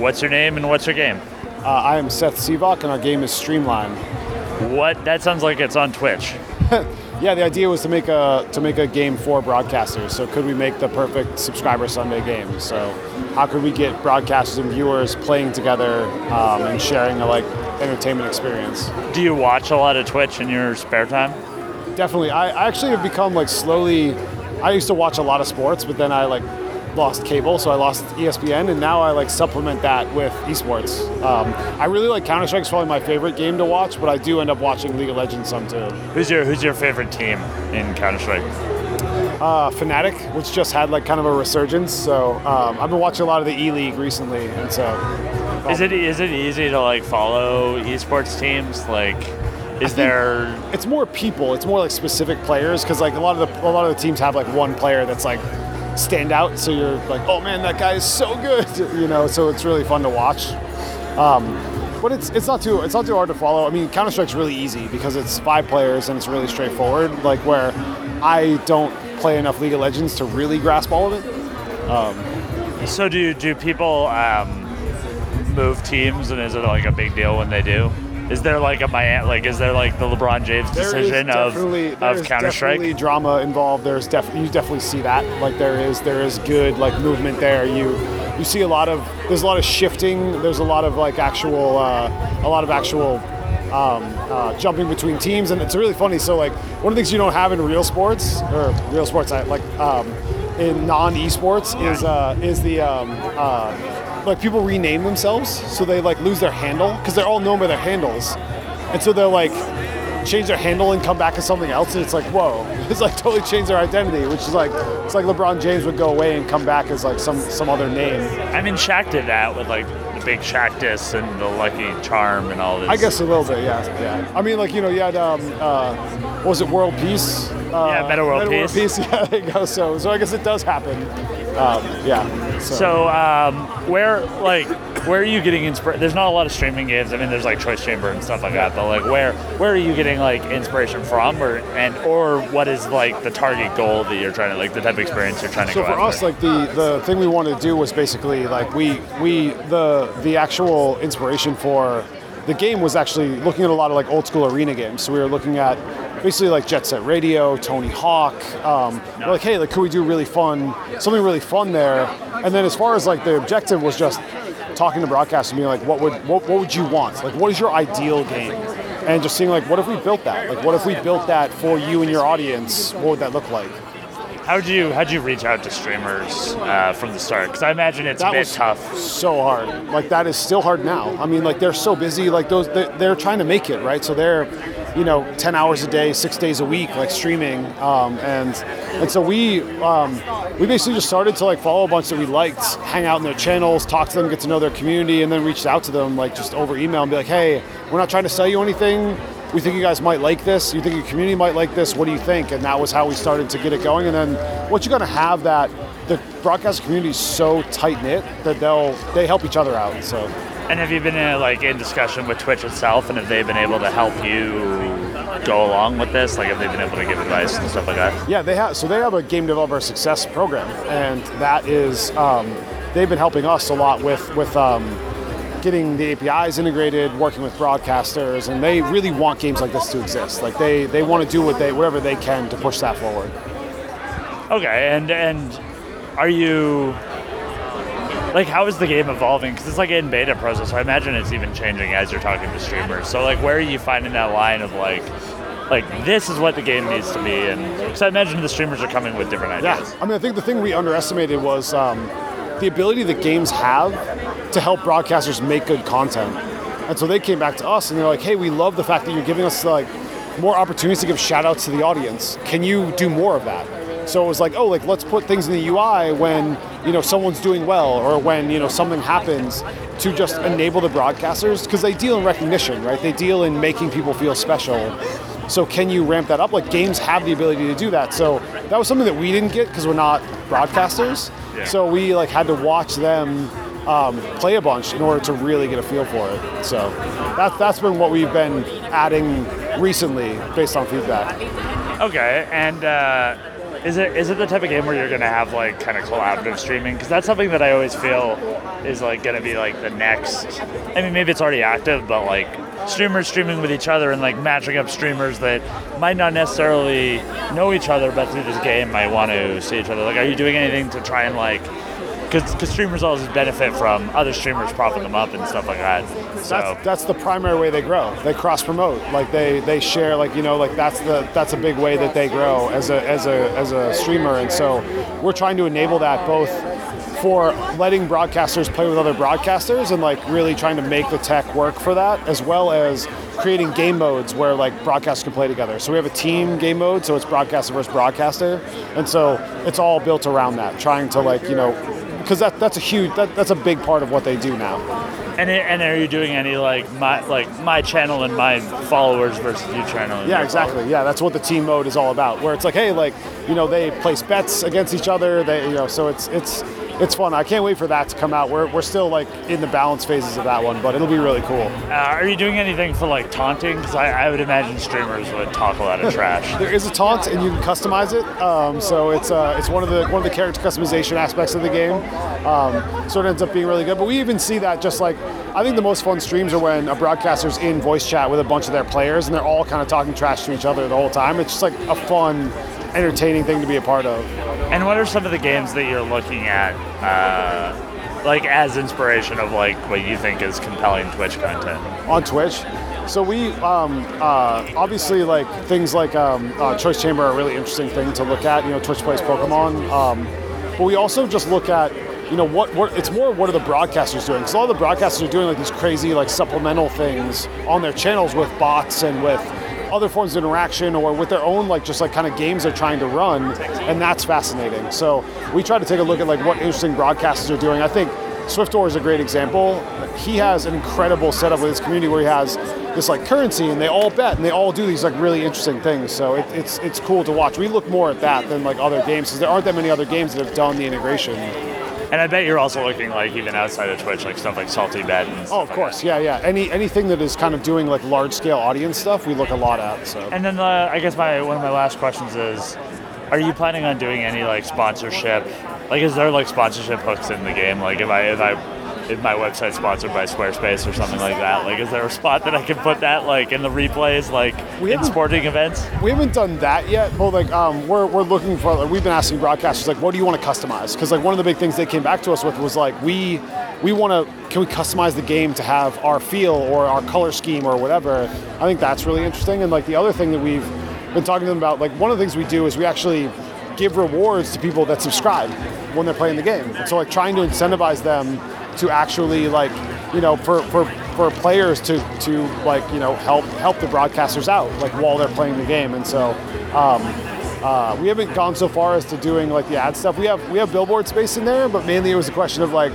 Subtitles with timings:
[0.00, 1.20] What's your name and what's your game?
[1.62, 3.94] Uh, I am Seth Sivak, and our game is Streamline.
[4.74, 5.04] What?
[5.04, 6.34] That sounds like it's on Twitch.
[7.20, 10.12] Yeah, the idea was to make a to make a game for broadcasters.
[10.12, 12.58] So could we make the perfect subscriber Sunday game?
[12.58, 12.90] So
[13.34, 17.44] how could we get broadcasters and viewers playing together um, and sharing a like
[17.82, 18.88] entertainment experience?
[19.12, 21.32] Do you watch a lot of Twitch in your spare time?
[21.94, 22.30] Definitely.
[22.30, 24.14] I, I actually have become like slowly.
[24.62, 26.42] I used to watch a lot of sports, but then I like
[26.96, 31.00] lost cable, so I lost ESPN, and now I like supplement that with esports.
[31.22, 32.60] Um, I really like Counter Strike.
[32.62, 35.16] It's probably my favorite game to watch, but I do end up watching League of
[35.16, 35.78] Legends some too.
[36.14, 37.38] Who's your Who's your favorite team
[37.72, 38.42] in Counter Strike?
[39.40, 41.92] Uh, Fnatic, which just had like kind of a resurgence.
[41.92, 44.84] So um, I've been watching a lot of the E League recently, and so
[45.70, 48.86] Is it is it easy to like follow esports teams?
[48.88, 49.16] Like,
[49.80, 50.54] is there?
[50.74, 51.54] it's more people.
[51.54, 54.02] It's more like specific players because like a lot of the a lot of the
[54.02, 55.40] teams have like one player that's like
[56.04, 56.58] stand out.
[56.58, 59.26] So you're like, oh man, that guy is so good, you know.
[59.26, 60.48] So it's really fun to watch.
[61.18, 61.54] Um,
[62.02, 63.66] but it's it's not too it's not too hard to follow.
[63.66, 67.22] I mean, Counter Strike's really easy because it's five players and it's really straightforward.
[67.24, 67.72] Like where
[68.22, 72.88] I don't play enough League of Legends to really grasp all of it.
[72.88, 74.64] So do do people um,
[75.54, 77.90] move teams, and is it like a big deal when they do?
[78.30, 81.56] Is there like a Miami, like is there like the LeBron James There decision of
[81.56, 82.96] of Counter definitely Strike?
[82.96, 83.82] drama involved.
[83.82, 85.24] There's definitely you definitely see that.
[85.40, 87.66] Like there is there is good like movement there.
[87.66, 87.90] You
[88.38, 90.40] you see a lot of there's a lot of shifting.
[90.42, 93.16] There's a lot of like actual uh, a lot of actual
[93.72, 96.18] um, uh, jumping between teams, and it's really funny.
[96.18, 99.32] So like one of the things you don't have in real sports or real sports,
[99.32, 100.06] like um,
[100.60, 103.72] in non esports is uh, is the um, uh,
[104.26, 107.66] like people rename themselves, so they like lose their handle because they're all known by
[107.66, 108.34] their handles,
[108.92, 109.52] and so they're like
[110.26, 113.16] change their handle and come back as something else, and it's like whoa, it's like
[113.16, 114.70] totally change their identity, which is like
[115.04, 117.88] it's like LeBron James would go away and come back as like some some other
[117.88, 118.20] name.
[118.54, 119.86] I mean, Shaq did that with like
[120.18, 122.88] the big Shaq disc and the Lucky Charm and all this.
[122.90, 124.32] I guess a little bit, yeah, yeah.
[124.34, 125.94] I mean, like you know, you had um, uh,
[126.38, 127.50] what was it World Peace?
[127.72, 128.98] Uh, Yeah, Meta World Peace.
[128.98, 129.64] Yeah, there you go.
[129.64, 130.98] So, so I guess it does happen.
[131.56, 132.58] Um, yeah.
[132.58, 134.66] So, So um, where like
[135.06, 136.00] where are you getting inspiration?
[136.00, 137.12] There's not a lot of streaming games.
[137.12, 138.74] I mean, there's like Choice Chamber and stuff like that.
[138.74, 142.86] But like, where where are you getting like inspiration from, or and or what is
[142.88, 145.68] like the target goal that you're trying to like the type of experience you're trying
[145.68, 146.02] to so go for after?
[146.02, 150.12] us, like the the thing we wanted to do was basically like we we the
[150.22, 152.04] the actual inspiration for
[152.46, 155.02] the game was actually looking at a lot of like old school arena games.
[155.02, 155.78] So we were looking at
[156.22, 158.34] basically like Jet Set Radio, Tony Hawk.
[158.64, 162.04] Um, like, hey, like could we do really fun something really fun there?
[162.44, 164.20] And then as far as like the objective was just
[164.74, 167.22] talking to broadcasters and being like, what would what, what would you want?
[167.24, 168.52] Like, what is your ideal game?
[169.06, 170.48] And just seeing like, what if we built that?
[170.54, 172.92] Like, what if we built that for you and your audience?
[172.94, 173.70] What would that look like?
[174.44, 177.48] How'd you how'd you reach out to streamers uh, from the start?
[177.48, 178.96] Because I imagine it's a bit tough.
[178.96, 182.48] so hard like that is still hard now i mean like they're so busy like
[182.48, 184.46] those they're, they're trying to make it right so they're
[184.96, 188.54] you know 10 hours a day six days a week like streaming um, and
[189.00, 190.14] and so we um,
[190.58, 193.22] we basically just started to like follow a bunch that we liked hang out in
[193.22, 195.90] their channels talk to them get to know their community and then reached out to
[195.90, 198.60] them like just over email and be like hey we're not trying to sell you
[198.60, 199.16] anything
[199.52, 200.72] we think you guys might like this.
[200.72, 201.96] You think your community might like this.
[201.96, 202.52] What do you think?
[202.52, 204.06] And that was how we started to get it going.
[204.06, 205.70] And then what you got to have that
[206.06, 210.02] the broadcast community is so tight knit that they'll they help each other out.
[210.04, 210.26] So
[210.70, 213.56] And have you been in, like in discussion with Twitch itself, and have they been
[213.56, 214.52] able to help you
[215.44, 216.38] go along with this?
[216.38, 218.28] Like, have they been able to give advice and stuff like that?
[218.28, 222.46] yeah, they have so they have a game developer success program, and that is um,
[222.94, 224.56] they've been helping us a lot with with.
[224.56, 224.88] Um,
[225.60, 230.00] Getting the APIs integrated, working with broadcasters, and they really want games like this to
[230.00, 230.40] exist.
[230.40, 233.30] Like they, they want to do what they whatever they can to push that forward.
[234.50, 235.60] Okay, and and
[236.16, 236.94] are you
[238.34, 239.52] like how is the game evolving?
[239.52, 240.70] Because it's like in beta process.
[240.70, 243.08] So I imagine it's even changing as you're talking to streamers.
[243.08, 245.02] So like, where are you finding that line of like,
[245.70, 247.32] like this is what the game needs to be?
[247.32, 249.90] And because I imagine the streamers are coming with different ideas.
[249.92, 250.02] Yeah.
[250.02, 252.06] I mean, I think the thing we underestimated was um,
[252.60, 253.92] the ability that games have
[254.52, 256.36] to help broadcasters make good content.
[256.88, 259.04] And so they came back to us and they're like, "Hey, we love the fact
[259.06, 259.86] that you're giving us like
[260.40, 262.36] more opportunities to give shout outs to the audience.
[262.44, 265.46] Can you do more of that?" So it was like, "Oh, like let's put things
[265.46, 269.62] in the UI when you know someone's doing well or when you know something happens
[270.00, 273.00] to just enable the broadcasters because they deal in recognition, right?
[273.00, 274.98] They deal in making people feel special."
[275.48, 276.52] So can you ramp that up?
[276.52, 278.14] Like games have the ability to do that.
[278.14, 278.38] So
[278.68, 281.32] that was something that we didn't get because we're not broadcasters.
[281.66, 283.50] So we like had to watch them
[283.88, 286.64] um, play a bunch in order to really get a feel for it.
[286.64, 286.90] So
[287.36, 288.62] that, that's been what we've been
[288.92, 289.44] adding
[289.80, 291.34] recently based on feedback.
[292.00, 293.36] Okay, and uh,
[293.84, 296.04] Is it is it the type of game where you're gonna have like kind of
[296.04, 296.94] collaborative streaming?
[296.94, 298.32] Because that's something that I always feel
[298.84, 300.60] is like gonna be like the next.
[300.94, 302.46] I mean, maybe it's already active, but like
[302.86, 305.62] streamers streaming with each other and like matching up streamers that
[305.98, 307.16] might not necessarily
[307.54, 310.02] know each other, but through this game might want to see each other.
[310.02, 311.62] Like, are you doing anything to try and like?
[312.30, 316.06] Because streamers always benefit from other streamers propping them up and stuff like that.
[316.44, 318.14] So That's, that's the primary way they grow.
[318.22, 319.00] They cross promote.
[319.12, 320.14] Like they, they share.
[320.14, 323.06] Like you know, like that's the that's a big way that they grow as a
[323.08, 324.36] as a as a streamer.
[324.36, 324.80] And so
[325.22, 326.50] we're trying to enable that both
[327.20, 331.54] for letting broadcasters play with other broadcasters and like really trying to make the tech
[331.54, 333.06] work for that, as well as
[333.36, 335.78] creating game modes where like broadcasters can play together.
[335.78, 338.56] So we have a team game mode, so it's broadcaster versus broadcaster,
[338.94, 339.36] and so
[339.66, 341.72] it's all built around that, trying to like you know,
[342.30, 344.78] because that that's a huge that, that's a big part of what they do now.
[345.36, 349.36] And, it, and are you doing any like my like my channel and my followers
[349.38, 350.24] versus your channel?
[350.28, 350.88] Yeah, your exactly.
[350.88, 352.40] Yeah, that's what the team mode is all about.
[352.40, 353.14] Where it's like, hey, like
[353.48, 355.42] you know, they place bets against each other.
[355.42, 356.62] They, you know, so it's it's
[357.00, 357.34] it's fun.
[357.34, 358.50] I can't wait for that to come out.
[358.50, 361.40] We're, we're still like in the balance phases of that one, but it'll be really
[361.42, 361.62] cool.
[361.62, 363.76] Uh, are you doing anything for like taunting?
[363.76, 366.48] Because I, I would imagine streamers would talk a lot of trash.
[366.60, 368.24] There is a taunt, and you can customize it.
[368.42, 371.62] Um, so it's uh, it's one of the one of the character customization aspects of
[371.62, 371.92] the game.
[372.46, 373.98] Um, so it ends up being really good.
[373.98, 375.16] But we even see that just like
[375.54, 378.44] I think the most fun streams are when a broadcaster's in voice chat with a
[378.44, 380.94] bunch of their players, and they're all kind of talking trash to each other the
[380.94, 381.40] whole time.
[381.40, 382.52] It's just like a fun,
[382.94, 384.24] entertaining thing to be a part of.
[384.70, 386.72] And what are some of the games that you're looking at,
[387.02, 391.80] uh, like as inspiration of like what you think is compelling Twitch content?
[392.08, 392.62] on Twitch.
[393.08, 397.56] So we um, uh, obviously like things like um, uh, Choice Chamber are a really
[397.56, 398.64] interesting thing to look at.
[398.64, 400.24] You know, Twitch plays Pokemon, um,
[400.78, 401.90] but we also just look at
[402.30, 404.40] you know what, what it's more what are the broadcasters doing?
[404.40, 407.82] Because a lot of the broadcasters are doing like these crazy like supplemental things on
[407.82, 409.40] their channels with bots and with
[409.92, 412.72] other forms of interaction or with their own like just like kind of games they're
[412.72, 413.52] trying to run
[413.88, 417.50] and that's fascinating so we try to take a look at like what interesting broadcasters
[417.50, 418.08] are doing i think
[418.50, 419.78] Swiftor is a great example.
[420.16, 422.56] He has an incredible setup with his community where he has
[422.96, 425.80] this like currency and they all bet and they all do these like really interesting
[425.80, 426.10] things.
[426.10, 427.58] So it, it's it's cool to watch.
[427.58, 430.04] We look more at that than like other games because there aren't that many other
[430.04, 431.36] games that have done the integration.
[432.12, 435.02] And I bet you're also looking like even outside of Twitch, like stuff like Salty
[435.02, 436.40] stuff Oh, of course, yeah, yeah.
[436.42, 439.56] Any anything that is kind of doing like large scale audience stuff, we look a
[439.56, 440.06] lot at.
[440.06, 442.76] So And then uh, I guess my one of my last questions is,
[443.30, 445.46] are you planning on doing any like sponsorship?
[445.88, 447.80] Like, is there like sponsorship hooks in the game?
[447.80, 448.54] Like, if I if I
[449.10, 452.44] if my website sponsored by Squarespace or something like that, like, is there a spot
[452.44, 455.84] that I can put that like in the replays, like We in sporting events?
[456.00, 458.74] we haven't done that yet, but like um, we're, we're looking for.
[458.74, 460.94] Like, we've been asking broadcasters like, what do you want to customize?
[460.94, 463.00] Because like one of the big things they came back to us with was like,
[463.02, 463.40] we
[463.82, 467.32] we want to can we customize the game to have our feel or our color
[467.32, 468.28] scheme or whatever.
[468.60, 469.62] I think that's really interesting.
[469.62, 470.66] And like the other thing that we've
[471.14, 473.30] been talking to them about, like one of the things we do is we actually
[473.76, 475.50] give rewards to people that subscribe
[475.94, 476.64] when they're playing the game.
[476.76, 478.38] And so like trying to incentivize them
[478.78, 479.72] to actually like
[480.14, 480.84] you know for for
[481.16, 485.28] for players to to like you know help help the broadcasters out like while they're
[485.28, 485.94] playing the game.
[485.94, 486.30] And so
[486.74, 487.02] um,
[487.62, 490.18] uh, we haven't gone so far as to doing like the ad stuff.
[490.18, 492.72] We have we have billboard space in there but mainly it was a question of
[492.72, 492.92] like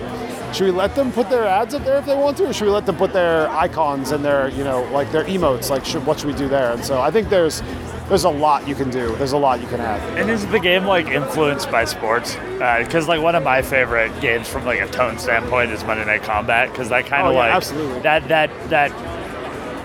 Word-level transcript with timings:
should 0.55 0.65
we 0.65 0.71
let 0.71 0.95
them 0.95 1.11
put 1.11 1.29
their 1.29 1.45
ads 1.45 1.73
up 1.75 1.83
there 1.83 1.97
if 1.97 2.05
they 2.05 2.15
want 2.15 2.37
to 2.37 2.47
or 2.47 2.53
should 2.53 2.65
we 2.65 2.71
let 2.71 2.85
them 2.85 2.95
put 2.95 3.11
their 3.11 3.49
icons 3.49 4.11
and 4.11 4.23
their 4.23 4.47
you 4.49 4.63
know 4.63 4.83
like 4.93 5.11
their 5.11 5.25
emotes 5.25 5.69
like 5.69 5.83
should, 5.85 6.05
what 6.05 6.17
should 6.19 6.27
we 6.27 6.33
do 6.33 6.47
there 6.47 6.71
and 6.71 6.83
so 6.83 7.01
i 7.01 7.11
think 7.11 7.27
there's 7.29 7.61
there's 8.07 8.23
a 8.23 8.29
lot 8.29 8.65
you 8.67 8.73
can 8.75 8.89
do 8.89 9.13
there's 9.17 9.33
a 9.33 9.37
lot 9.37 9.59
you 9.59 9.67
can 9.67 9.79
add 9.81 9.99
And 10.17 10.29
is 10.29 10.45
the 10.47 10.59
game 10.59 10.85
like 10.85 11.07
influenced 11.07 11.69
by 11.71 11.85
sports? 11.85 12.35
Uh, 12.35 12.81
because 12.83 13.07
like 13.07 13.19
one 13.21 13.33
of 13.35 13.43
my 13.43 13.61
favorite 13.63 14.11
games 14.21 14.47
from 14.47 14.63
like 14.63 14.79
a 14.79 14.87
tone 14.87 15.17
standpoint 15.17 15.71
is 15.71 15.83
Monday 15.83 16.05
Night 16.05 16.21
Combat 16.23 16.69
because 16.69 16.87
that 16.89 17.05
kind 17.07 17.23
Oh, 17.25 17.29
of 17.29 17.33
yeah, 17.33 17.39
like 17.39 17.51
absolutely. 17.53 17.99
that 18.01 18.27
that 18.27 18.49
that 18.69 18.91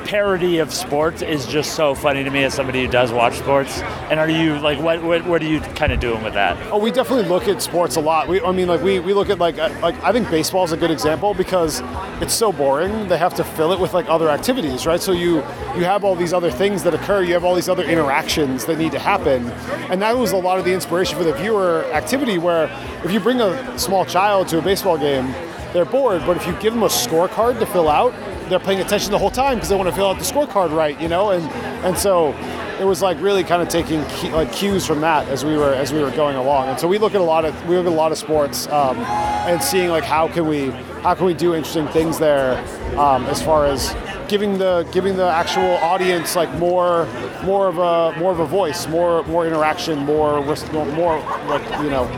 parody 0.04 0.59
of 0.59 0.73
sports 0.73 1.23
is 1.23 1.47
just 1.47 1.75
so 1.75 1.95
funny 1.95 2.25
to 2.25 2.30
me 2.30 2.45
as 2.45 2.54
somebody 2.54 2.85
who 2.85 2.90
does 2.90 3.12
watch 3.12 3.38
sports. 3.38 3.80
And 4.11 4.19
are 4.19 4.28
you 4.28 4.59
like 4.59 4.80
what 4.80 5.02
what, 5.02 5.25
what 5.26 5.42
are 5.42 5.47
you 5.47 5.61
kind 5.61 5.92
of 5.92 6.00
doing 6.00 6.23
with 6.23 6.35
that? 6.35 6.57
Oh, 6.73 6.78
we 6.78 6.90
definitely 6.90 7.28
look 7.28 7.49
at 7.49 7.62
sports 7.62 7.97
a 7.97 8.00
lot. 8.00 8.28
We, 8.28 8.40
I 8.40 8.52
mean, 8.52 8.69
like 8.69 8.83
we, 8.83 8.99
we 9.00 9.12
look 9.12 9.30
at 9.30 9.38
like 9.38 9.59
uh, 9.59 9.71
like 9.83 10.02
I 10.02 10.12
think 10.12 10.30
baseball 10.30 10.64
is 10.64 10.73
a 10.73 10.76
good 10.76 10.90
example 10.90 11.35
because 11.35 11.83
it's 12.21 12.35
so 12.35 12.52
boring. 12.52 13.09
They 13.09 13.19
have 13.19 13.35
to 13.35 13.45
fill 13.45 13.73
it 13.73 13.80
with 13.80 13.95
like 13.95 14.09
other 14.09 14.28
activities, 14.28 14.87
right? 14.87 15.00
So 15.00 15.12
you 15.12 15.37
you 15.76 15.85
have 15.85 16.04
all 16.04 16.14
these 16.14 16.33
other 16.33 16.50
things 16.50 16.83
that 16.85 16.95
occur. 16.95 17.23
You 17.23 17.35
have 17.35 17.45
all 17.45 17.54
these 17.54 17.69
other 17.69 17.85
interactions 17.85 18.64
that 18.66 18.78
need 18.78 18.92
to 18.92 18.99
happen, 18.99 19.49
and 19.90 20.00
that 20.02 20.16
was 20.16 20.33
a 20.33 20.37
lot 20.37 20.59
of 20.59 20.64
the 20.64 20.73
inspiration 20.73 21.16
for 21.16 21.25
the 21.25 21.35
viewer 21.35 21.85
activity. 21.92 22.38
Where 22.38 22.64
if 23.04 23.12
you 23.12 23.21
bring 23.21 23.40
a 23.40 23.78
small 23.78 24.04
child 24.04 24.49
to 24.49 24.59
a 24.59 24.62
baseball 24.62 24.99
game, 24.99 25.33
they're 25.73 25.85
bored, 25.85 26.23
but 26.26 26.37
if 26.37 26.47
you 26.47 26.52
give 26.54 26.75
them 26.75 26.83
a 26.83 26.88
scorecard 26.88 27.59
to 27.61 27.66
fill 27.66 27.88
out, 27.88 28.12
they're 28.50 28.59
paying 28.59 28.80
attention 28.80 29.12
the 29.12 29.19
whole 29.19 29.30
time 29.30 29.54
because 29.54 29.71
they 29.71 29.76
want 29.76 29.88
to 29.88 29.95
fill 29.95 30.09
out 30.09 30.19
the 30.19 30.25
scorecard 30.25 30.75
right, 30.75 31.00
you 31.00 31.09
know, 31.09 31.30
and 31.30 31.45
and 31.85 31.97
so 31.97 32.35
it 32.80 32.85
was 32.85 33.00
like 33.00 33.21
really 33.21 33.45
kind 33.45 33.62
of 33.62 33.69
taking 33.69 34.00
like 34.33 34.52
cues 34.52 34.87
from 34.87 35.00
that 35.00 35.28
as 35.28 35.45
we 35.45 35.57
were 35.57 35.73
as 35.73 35.92
we 35.92 36.00
were 36.00 36.11
going 36.11 36.37
along. 36.37 36.69
And 36.69 36.78
so 36.78 36.88
we 36.88 36.99
look 36.99 37.14
at 37.14 37.21
a 37.21 37.25
lot 37.25 37.45
of 37.45 37.69
we 37.69 37.76
look 37.76 37.87
at 37.87 37.92
a 37.92 37.95
lot 37.95 38.12
of 38.12 38.19
sports 38.19 38.66
um, 38.69 38.99
and 38.99 39.62
seeing 39.62 39.88
like 39.88 40.04
how 40.04 40.28
can 40.28 40.47
we 40.47 40.71
how 41.02 41.14
can 41.14 41.26
we 41.26 41.35
do 41.35 41.54
interesting 41.54 41.88
things 41.88 42.19
there 42.19 42.59
um, 42.99 43.25
as 43.26 43.40
far 43.40 43.66
as 43.66 43.95
giving 44.28 44.59
the 44.59 44.88
giving 44.92 45.16
the 45.16 45.26
actual 45.26 45.76
audience 45.76 46.37
like 46.37 46.52
more 46.59 47.07
more 47.45 47.69
of 47.69 47.78
a 47.78 48.19
more 48.19 48.33
of 48.33 48.40
a 48.40 48.47
voice, 48.47 48.87
more 48.88 49.23
more 49.25 49.47
interaction, 49.47 49.99
more 50.00 50.42
more 50.42 51.19
like 51.47 51.62
you 51.83 51.90
know 51.90 52.09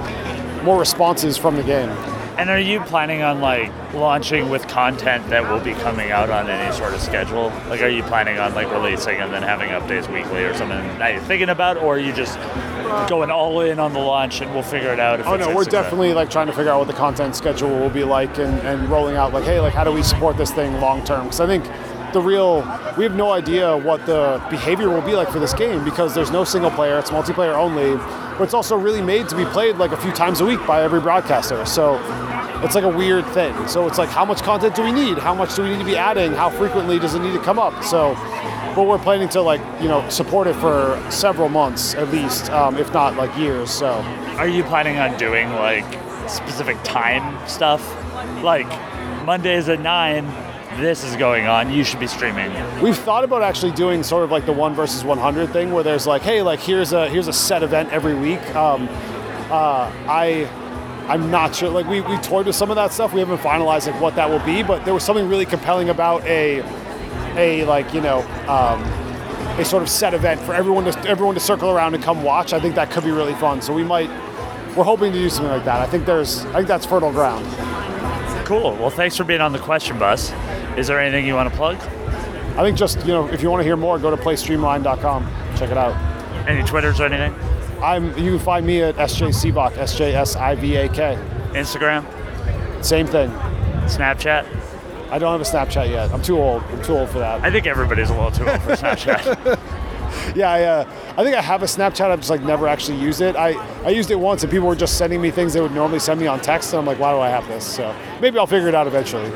more 0.64 0.78
responses 0.78 1.36
from 1.36 1.56
the 1.56 1.62
game. 1.62 1.90
And 2.38 2.48
are 2.48 2.58
you 2.58 2.80
planning 2.80 3.22
on 3.22 3.40
like 3.40 3.70
launching 3.92 4.48
with 4.48 4.66
content 4.66 5.28
that 5.28 5.42
will 5.42 5.60
be 5.60 5.74
coming 5.74 6.10
out 6.10 6.30
on 6.30 6.48
any 6.48 6.74
sort 6.74 6.94
of 6.94 7.00
schedule? 7.00 7.48
Like, 7.68 7.82
are 7.82 7.88
you 7.88 8.02
planning 8.04 8.38
on 8.38 8.54
like 8.54 8.72
releasing 8.72 9.16
and 9.20 9.32
then 9.32 9.42
having 9.42 9.68
updates 9.68 10.12
weekly 10.12 10.42
or 10.44 10.54
something 10.54 10.78
that 10.98 11.12
you're 11.12 11.22
thinking 11.22 11.50
about, 11.50 11.76
or 11.76 11.96
are 11.96 11.98
you 11.98 12.12
just 12.12 12.38
going 13.08 13.30
all 13.30 13.60
in 13.60 13.78
on 13.78 13.92
the 13.92 13.98
launch 13.98 14.40
and 14.40 14.52
we'll 14.54 14.62
figure 14.62 14.92
it 14.92 14.98
out? 14.98 15.20
If 15.20 15.26
Oh 15.26 15.36
no, 15.36 15.54
we're 15.54 15.64
definitely 15.64 16.14
like 16.14 16.30
trying 16.30 16.46
to 16.46 16.52
figure 16.52 16.72
out 16.72 16.78
what 16.78 16.88
the 16.88 16.94
content 16.94 17.36
schedule 17.36 17.68
will 17.68 17.90
be 17.90 18.04
like 18.04 18.38
and, 18.38 18.58
and 18.60 18.88
rolling 18.88 19.16
out 19.16 19.32
like, 19.32 19.44
hey, 19.44 19.60
like 19.60 19.74
how 19.74 19.84
do 19.84 19.92
we 19.92 20.02
support 20.02 20.36
this 20.36 20.52
thing 20.52 20.80
long 20.80 21.04
term? 21.04 21.24
Because 21.24 21.40
I 21.40 21.46
think 21.46 21.64
the 22.12 22.20
real. 22.20 22.60
We 22.96 23.04
have 23.04 23.14
no 23.14 23.32
idea 23.32 23.76
what 23.76 24.04
the 24.06 24.42
behavior 24.50 24.88
will 24.88 25.02
be 25.02 25.14
like 25.14 25.28
for 25.30 25.38
this 25.38 25.54
game 25.54 25.84
because 25.84 26.14
there's 26.14 26.30
no 26.30 26.44
single 26.44 26.70
player. 26.70 26.98
It's 26.98 27.10
multiplayer 27.10 27.54
only, 27.54 27.96
but 28.36 28.42
it's 28.42 28.54
also 28.54 28.76
really 28.76 29.02
made 29.02 29.28
to 29.30 29.36
be 29.36 29.44
played 29.46 29.76
like 29.76 29.92
a 29.92 29.96
few 29.96 30.12
times 30.12 30.40
a 30.40 30.44
week 30.44 30.64
by 30.66 30.82
every 30.82 31.00
broadcaster. 31.00 31.64
So 31.66 31.96
it's 32.64 32.74
like 32.74 32.84
a 32.84 32.88
weird 32.88 33.26
thing. 33.28 33.54
So 33.66 33.86
it's 33.88 33.98
like, 33.98 34.08
how 34.08 34.24
much 34.24 34.42
content 34.42 34.74
do 34.74 34.82
we 34.82 34.92
need? 34.92 35.18
How 35.18 35.34
much 35.34 35.56
do 35.56 35.62
we 35.62 35.70
need 35.70 35.78
to 35.80 35.84
be 35.84 35.96
adding? 35.96 36.32
How 36.32 36.48
frequently 36.50 36.98
does 36.98 37.14
it 37.14 37.20
need 37.20 37.32
to 37.32 37.40
come 37.42 37.58
up? 37.58 37.82
So, 37.82 38.14
but 38.76 38.86
we're 38.86 38.98
planning 38.98 39.28
to 39.30 39.42
like 39.42 39.60
you 39.80 39.88
know 39.88 40.08
support 40.08 40.46
it 40.46 40.54
for 40.54 41.02
several 41.10 41.48
months 41.48 41.94
at 41.94 42.08
least, 42.10 42.50
um, 42.50 42.76
if 42.76 42.92
not 42.92 43.16
like 43.16 43.36
years. 43.36 43.70
So 43.70 43.90
Are 44.38 44.48
you 44.48 44.62
planning 44.64 44.98
on 44.98 45.16
doing 45.18 45.50
like 45.54 45.84
specific 46.28 46.82
time 46.82 47.36
stuff? 47.48 47.82
Like 48.42 48.68
Mondays 49.24 49.68
at 49.68 49.80
nine, 49.80 50.24
this 50.80 51.04
is 51.04 51.16
going 51.16 51.46
on. 51.46 51.72
You 51.72 51.84
should 51.84 52.00
be 52.00 52.06
streaming. 52.06 52.52
We've 52.80 52.96
thought 52.96 53.24
about 53.24 53.42
actually 53.42 53.72
doing 53.72 54.02
sort 54.02 54.24
of 54.24 54.30
like 54.30 54.46
the 54.46 54.52
one 54.52 54.74
versus 54.74 55.04
100 55.04 55.50
thing, 55.50 55.72
where 55.72 55.84
there's 55.84 56.06
like, 56.06 56.22
hey, 56.22 56.42
like 56.42 56.60
here's 56.60 56.92
a 56.92 57.08
here's 57.08 57.28
a 57.28 57.32
set 57.32 57.62
event 57.62 57.90
every 57.90 58.14
week. 58.14 58.40
Um, 58.54 58.88
uh, 59.50 59.90
I 60.08 60.48
I'm 61.08 61.30
not 61.30 61.54
sure. 61.54 61.68
Like 61.68 61.86
we 61.86 62.00
we 62.00 62.16
toyed 62.18 62.46
with 62.46 62.56
some 62.56 62.70
of 62.70 62.76
that 62.76 62.92
stuff. 62.92 63.12
We 63.12 63.20
haven't 63.20 63.38
finalized 63.38 63.90
like 63.90 64.00
what 64.00 64.14
that 64.16 64.28
will 64.28 64.44
be, 64.44 64.62
but 64.62 64.84
there 64.84 64.94
was 64.94 65.04
something 65.04 65.28
really 65.28 65.46
compelling 65.46 65.88
about 65.88 66.24
a 66.24 66.62
a 67.36 67.64
like 67.64 67.92
you 67.94 68.00
know. 68.00 68.20
Um, 68.48 68.82
a 69.58 69.64
sort 69.64 69.82
of 69.82 69.88
set 69.90 70.14
event 70.14 70.40
for 70.40 70.54
everyone 70.54 70.84
to 70.84 70.98
everyone 71.08 71.34
to 71.34 71.40
circle 71.40 71.70
around 71.70 71.94
and 71.94 72.02
come 72.02 72.22
watch. 72.22 72.54
I 72.54 72.60
think 72.60 72.74
that 72.74 72.90
could 72.90 73.04
be 73.04 73.10
really 73.10 73.34
fun. 73.34 73.60
So 73.60 73.74
we 73.74 73.84
might, 73.84 74.08
we're 74.74 74.84
hoping 74.84 75.12
to 75.12 75.18
do 75.18 75.28
something 75.28 75.52
like 75.52 75.64
that. 75.66 75.80
I 75.80 75.86
think 75.86 76.06
there's, 76.06 76.46
I 76.46 76.54
think 76.54 76.68
that's 76.68 76.86
fertile 76.86 77.12
ground. 77.12 77.44
Cool. 78.46 78.74
Well, 78.76 78.90
thanks 78.90 79.16
for 79.16 79.24
being 79.24 79.42
on 79.42 79.52
the 79.52 79.58
question 79.58 79.98
bus. 79.98 80.32
Is 80.76 80.86
there 80.86 81.00
anything 81.00 81.26
you 81.26 81.34
want 81.34 81.50
to 81.50 81.56
plug? 81.56 81.76
I 82.56 82.62
think 82.62 82.76
just 82.76 83.00
you 83.00 83.12
know, 83.12 83.28
if 83.28 83.42
you 83.42 83.50
want 83.50 83.60
to 83.60 83.64
hear 83.64 83.76
more, 83.76 83.98
go 83.98 84.10
to 84.10 84.16
playstreamline.com. 84.16 85.26
Check 85.56 85.70
it 85.70 85.76
out. 85.76 85.96
Any 86.48 86.62
Twitters 86.64 87.00
or 87.00 87.06
anything? 87.06 87.34
I'm. 87.82 88.16
You 88.18 88.32
can 88.32 88.38
find 88.38 88.66
me 88.66 88.82
at 88.82 88.96
SJ 88.96 89.28
Sivak, 89.28 89.76
S 89.76 89.96
J 89.96 90.14
S 90.14 90.36
I 90.36 90.54
V 90.54 90.76
A 90.76 90.88
K. 90.88 91.18
Instagram, 91.52 92.04
Same 92.84 93.06
thing. 93.06 93.30
Snapchat. 93.86 94.46
I 95.10 95.18
don't 95.18 95.32
have 95.32 95.40
a 95.40 95.44
Snapchat 95.44 95.90
yet. 95.90 96.10
I'm 96.12 96.22
too 96.22 96.38
old. 96.38 96.62
I'm 96.64 96.82
too 96.82 96.96
old 96.96 97.10
for 97.10 97.18
that. 97.18 97.42
I 97.42 97.50
think 97.50 97.66
everybody's 97.66 98.08
a 98.08 98.14
little 98.14 98.30
too 98.30 98.48
old 98.48 98.62
for 98.62 98.72
Snapchat. 98.72 99.58
Yeah, 100.34 100.50
I, 100.50 100.62
uh, 100.64 100.90
I 101.16 101.24
think 101.24 101.36
I 101.36 101.40
have 101.40 101.62
a 101.62 101.66
Snapchat. 101.66 102.10
I've 102.10 102.20
just 102.20 102.30
like 102.30 102.42
never 102.42 102.68
actually 102.68 102.98
used 102.98 103.22
it. 103.22 103.34
I, 103.34 103.52
I 103.84 103.88
used 103.88 104.10
it 104.10 104.18
once, 104.18 104.42
and 104.42 104.52
people 104.52 104.68
were 104.68 104.76
just 104.76 104.98
sending 104.98 105.22
me 105.22 105.30
things 105.30 105.54
they 105.54 105.60
would 105.62 105.72
normally 105.72 106.00
send 106.00 106.20
me 106.20 106.26
on 106.26 106.38
text, 106.40 106.72
and 106.72 106.80
I'm 106.80 106.86
like, 106.86 106.98
why 106.98 107.12
do 107.12 107.18
I 107.20 107.28
have 107.30 107.46
this? 107.48 107.64
So 107.64 107.94
maybe 108.20 108.38
I'll 108.38 108.46
figure 108.46 108.68
it 108.68 108.74
out 108.74 108.86
eventually. 108.86 109.30